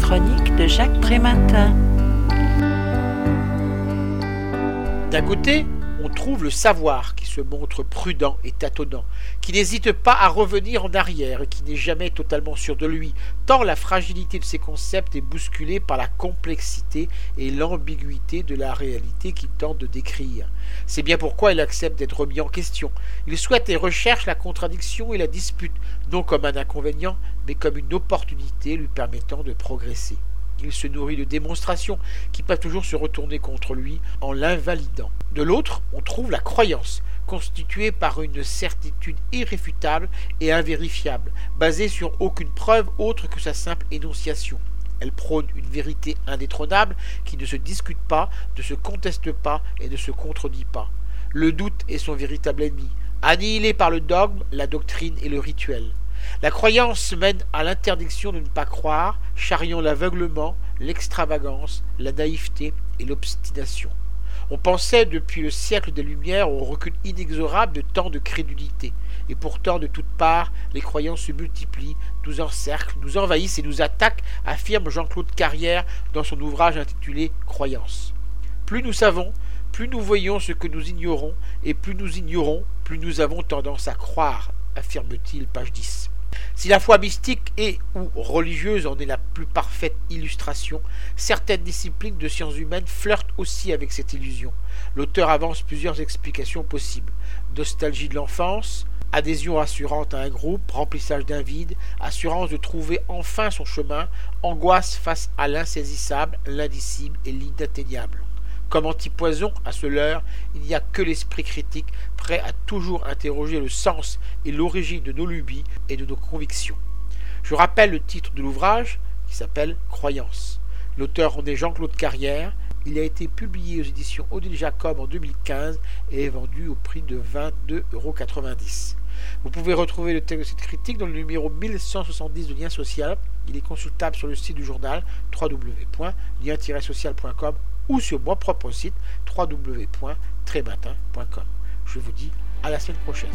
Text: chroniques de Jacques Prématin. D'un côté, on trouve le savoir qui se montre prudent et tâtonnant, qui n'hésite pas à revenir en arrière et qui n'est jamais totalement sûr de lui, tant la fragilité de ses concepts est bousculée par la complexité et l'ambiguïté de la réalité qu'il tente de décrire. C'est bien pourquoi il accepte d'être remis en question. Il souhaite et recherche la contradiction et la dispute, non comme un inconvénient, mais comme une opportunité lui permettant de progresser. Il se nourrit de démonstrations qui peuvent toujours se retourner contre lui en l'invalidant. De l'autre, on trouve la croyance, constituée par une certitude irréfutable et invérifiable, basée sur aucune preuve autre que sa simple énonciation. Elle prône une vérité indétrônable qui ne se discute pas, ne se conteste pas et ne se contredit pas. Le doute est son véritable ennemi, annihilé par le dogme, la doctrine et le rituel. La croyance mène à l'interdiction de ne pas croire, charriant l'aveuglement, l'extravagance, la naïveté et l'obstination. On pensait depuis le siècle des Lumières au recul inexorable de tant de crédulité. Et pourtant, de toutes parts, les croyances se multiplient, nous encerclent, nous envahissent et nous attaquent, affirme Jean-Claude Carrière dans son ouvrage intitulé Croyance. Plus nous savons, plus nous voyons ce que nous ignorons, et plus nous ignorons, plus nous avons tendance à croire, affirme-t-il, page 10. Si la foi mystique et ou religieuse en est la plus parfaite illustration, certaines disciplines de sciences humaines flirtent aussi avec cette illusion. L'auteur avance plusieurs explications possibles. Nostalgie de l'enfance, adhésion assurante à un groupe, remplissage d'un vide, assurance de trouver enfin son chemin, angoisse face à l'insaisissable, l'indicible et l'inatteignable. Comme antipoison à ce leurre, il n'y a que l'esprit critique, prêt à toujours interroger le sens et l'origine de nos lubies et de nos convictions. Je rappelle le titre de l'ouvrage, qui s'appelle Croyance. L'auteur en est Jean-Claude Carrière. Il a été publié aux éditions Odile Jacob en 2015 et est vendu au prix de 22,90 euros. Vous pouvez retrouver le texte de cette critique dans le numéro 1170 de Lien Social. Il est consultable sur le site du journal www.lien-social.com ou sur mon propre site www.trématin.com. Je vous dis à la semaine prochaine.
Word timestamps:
chroniques 0.00 0.56
de 0.56 0.66
Jacques 0.66 1.00
Prématin. 1.00 1.74
D'un 5.10 5.22
côté, 5.22 5.66
on 6.02 6.08
trouve 6.08 6.44
le 6.44 6.50
savoir 6.50 7.14
qui 7.14 7.26
se 7.26 7.40
montre 7.42 7.82
prudent 7.82 8.38
et 8.42 8.52
tâtonnant, 8.52 9.04
qui 9.42 9.52
n'hésite 9.52 9.92
pas 9.92 10.14
à 10.14 10.28
revenir 10.28 10.86
en 10.86 10.94
arrière 10.94 11.42
et 11.42 11.46
qui 11.46 11.62
n'est 11.64 11.76
jamais 11.76 12.10
totalement 12.10 12.56
sûr 12.56 12.76
de 12.76 12.86
lui, 12.86 13.14
tant 13.44 13.62
la 13.62 13.76
fragilité 13.76 14.38
de 14.38 14.44
ses 14.44 14.58
concepts 14.58 15.14
est 15.14 15.20
bousculée 15.20 15.78
par 15.78 15.98
la 15.98 16.06
complexité 16.06 17.08
et 17.36 17.50
l'ambiguïté 17.50 18.42
de 18.42 18.54
la 18.54 18.72
réalité 18.72 19.32
qu'il 19.32 19.50
tente 19.50 19.78
de 19.78 19.86
décrire. 19.86 20.48
C'est 20.86 21.02
bien 21.02 21.18
pourquoi 21.18 21.52
il 21.52 21.60
accepte 21.60 21.98
d'être 21.98 22.20
remis 22.20 22.40
en 22.40 22.48
question. 22.48 22.90
Il 23.26 23.36
souhaite 23.36 23.68
et 23.68 23.76
recherche 23.76 24.26
la 24.26 24.34
contradiction 24.34 25.12
et 25.12 25.18
la 25.18 25.26
dispute, 25.26 25.74
non 26.10 26.22
comme 26.22 26.46
un 26.46 26.56
inconvénient, 26.56 27.18
mais 27.50 27.56
comme 27.56 27.78
une 27.78 27.94
opportunité 27.94 28.76
lui 28.76 28.86
permettant 28.86 29.42
de 29.42 29.52
progresser. 29.52 30.16
Il 30.62 30.70
se 30.70 30.86
nourrit 30.86 31.16
de 31.16 31.24
démonstrations 31.24 31.98
qui 32.30 32.44
peuvent 32.44 32.60
toujours 32.60 32.84
se 32.84 32.94
retourner 32.94 33.40
contre 33.40 33.74
lui 33.74 34.00
en 34.20 34.32
l'invalidant. 34.32 35.10
De 35.34 35.42
l'autre, 35.42 35.82
on 35.92 36.00
trouve 36.00 36.30
la 36.30 36.38
croyance, 36.38 37.02
constituée 37.26 37.90
par 37.90 38.22
une 38.22 38.44
certitude 38.44 39.16
irréfutable 39.32 40.08
et 40.40 40.52
invérifiable, 40.52 41.32
basée 41.58 41.88
sur 41.88 42.12
aucune 42.20 42.50
preuve 42.50 42.88
autre 42.98 43.28
que 43.28 43.40
sa 43.40 43.52
simple 43.52 43.84
énonciation. 43.90 44.60
Elle 45.00 45.10
prône 45.10 45.48
une 45.56 45.66
vérité 45.66 46.16
indétrônable 46.28 46.94
qui 47.24 47.36
ne 47.36 47.46
se 47.46 47.56
discute 47.56 47.98
pas, 47.98 48.30
ne 48.56 48.62
se 48.62 48.74
conteste 48.74 49.32
pas 49.32 49.60
et 49.80 49.88
ne 49.88 49.96
se 49.96 50.12
contredit 50.12 50.66
pas. 50.66 50.88
Le 51.30 51.50
doute 51.50 51.82
est 51.88 51.98
son 51.98 52.14
véritable 52.14 52.62
ennemi, 52.62 52.90
annihilé 53.22 53.74
par 53.74 53.90
le 53.90 53.98
dogme, 53.98 54.44
la 54.52 54.68
doctrine 54.68 55.16
et 55.20 55.28
le 55.28 55.40
rituel. 55.40 55.90
La 56.42 56.50
croyance 56.50 57.12
mène 57.12 57.38
à 57.52 57.64
l'interdiction 57.64 58.32
de 58.32 58.40
ne 58.40 58.46
pas 58.46 58.64
croire, 58.64 59.18
charriant 59.34 59.80
l'aveuglement, 59.80 60.56
l'extravagance, 60.78 61.82
la 61.98 62.12
naïveté 62.12 62.72
et 62.98 63.04
l'obstination. 63.04 63.90
On 64.52 64.58
pensait 64.58 65.04
depuis 65.04 65.42
le 65.42 65.50
siècle 65.50 65.92
des 65.92 66.02
Lumières 66.02 66.50
au 66.50 66.64
recul 66.64 66.92
inexorable 67.04 67.72
de 67.72 67.82
tant 67.82 68.10
de 68.10 68.18
crédulité. 68.18 68.92
Et 69.28 69.36
pourtant, 69.36 69.78
de 69.78 69.86
toutes 69.86 70.10
parts, 70.18 70.52
les 70.74 70.80
croyances 70.80 71.20
se 71.20 71.32
multiplient, 71.32 71.96
nous 72.26 72.40
encerclent, 72.40 72.98
nous 73.00 73.16
envahissent 73.16 73.60
et 73.60 73.62
nous 73.62 73.80
attaquent, 73.80 74.24
affirme 74.44 74.90
Jean-Claude 74.90 75.32
Carrière 75.36 75.84
dans 76.12 76.24
son 76.24 76.40
ouvrage 76.40 76.76
intitulé 76.76 77.30
Croyance. 77.46 78.12
Plus 78.66 78.82
nous 78.82 78.92
savons, 78.92 79.32
plus 79.70 79.86
nous 79.86 80.00
voyons 80.00 80.40
ce 80.40 80.52
que 80.52 80.66
nous 80.66 80.88
ignorons, 80.88 81.34
et 81.62 81.74
plus 81.74 81.94
nous 81.94 82.18
ignorons, 82.18 82.64
plus 82.82 82.98
nous 82.98 83.20
avons 83.20 83.42
tendance 83.42 83.86
à 83.86 83.94
croire, 83.94 84.50
affirme-t-il, 84.74 85.46
page 85.46 85.70
10. 85.70 86.10
Si 86.60 86.68
la 86.68 86.78
foi 86.78 86.98
mystique 86.98 87.54
et 87.56 87.78
ou 87.94 88.10
religieuse 88.14 88.86
en 88.86 88.98
est 88.98 89.06
la 89.06 89.16
plus 89.16 89.46
parfaite 89.46 89.96
illustration, 90.10 90.82
certaines 91.16 91.62
disciplines 91.62 92.18
de 92.18 92.28
sciences 92.28 92.58
humaines 92.58 92.86
flirtent 92.86 93.32
aussi 93.38 93.72
avec 93.72 93.90
cette 93.92 94.12
illusion. 94.12 94.52
L'auteur 94.94 95.30
avance 95.30 95.62
plusieurs 95.62 96.02
explications 96.02 96.62
possibles. 96.62 97.14
Nostalgie 97.56 98.10
de 98.10 98.14
l'enfance, 98.14 98.84
adhésion 99.10 99.58
assurante 99.58 100.12
à 100.12 100.20
un 100.20 100.28
groupe, 100.28 100.70
remplissage 100.70 101.24
d'un 101.24 101.40
vide, 101.40 101.76
assurance 101.98 102.50
de 102.50 102.58
trouver 102.58 103.00
enfin 103.08 103.50
son 103.50 103.64
chemin, 103.64 104.10
angoisse 104.42 104.96
face 104.96 105.30
à 105.38 105.48
l'insaisissable, 105.48 106.38
l'indicible 106.44 107.18
et 107.24 107.32
l'inatteignable. 107.32 108.22
Comme 108.70 108.86
antipoison 108.86 109.52
à 109.64 109.72
ce 109.72 109.88
leurre, 109.88 110.22
il 110.54 110.60
n'y 110.60 110.76
a 110.76 110.80
que 110.80 111.02
l'esprit 111.02 111.42
critique, 111.42 111.88
prêt 112.16 112.38
à 112.38 112.52
toujours 112.66 113.04
interroger 113.08 113.58
le 113.58 113.68
sens 113.68 114.20
et 114.44 114.52
l'origine 114.52 115.02
de 115.02 115.10
nos 115.10 115.26
lubies 115.26 115.64
et 115.88 115.96
de 115.96 116.06
nos 116.06 116.14
convictions. 116.14 116.76
Je 117.42 117.56
rappelle 117.56 117.90
le 117.90 117.98
titre 117.98 118.32
de 118.32 118.42
l'ouvrage, 118.42 119.00
qui 119.26 119.34
s'appelle 119.34 119.76
Croyance. 119.88 120.60
L'auteur 120.96 121.36
en 121.36 121.44
est 121.46 121.56
Jean-Claude 121.56 121.96
Carrière. 121.96 122.54
Il 122.86 122.96
a 122.96 123.02
été 123.02 123.26
publié 123.26 123.80
aux 123.80 123.84
éditions 123.84 124.28
Odile 124.30 124.56
Jacob 124.56 125.00
en 125.00 125.08
2015 125.08 125.80
et 126.12 126.26
est 126.26 126.28
vendu 126.28 126.68
au 126.68 126.76
prix 126.76 127.02
de 127.02 127.18
22,90 127.18 127.82
euros. 127.92 128.14
Vous 129.42 129.50
pouvez 129.50 129.74
retrouver 129.74 130.12
le 130.12 130.20
texte 130.20 130.44
de 130.44 130.46
cette 130.48 130.64
critique 130.64 130.96
dans 130.96 131.06
le 131.06 131.12
numéro 131.12 131.50
1170 131.50 132.46
de 132.46 132.54
Lien 132.54 132.68
Social. 132.68 133.18
Il 133.48 133.56
est 133.56 133.66
consultable 133.66 134.14
sur 134.14 134.28
le 134.28 134.36
site 134.36 134.56
du 134.56 134.64
journal 134.64 135.04
www.lien-social.com 135.34 137.54
ou 137.90 138.00
sur 138.00 138.20
mon 138.20 138.36
propre 138.36 138.70
site 138.70 138.94
www.trématin.com. 139.36 141.44
Je 141.86 141.98
vous 141.98 142.12
dis 142.12 142.30
à 142.62 142.70
la 142.70 142.78
semaine 142.78 142.98
prochaine. 142.98 143.32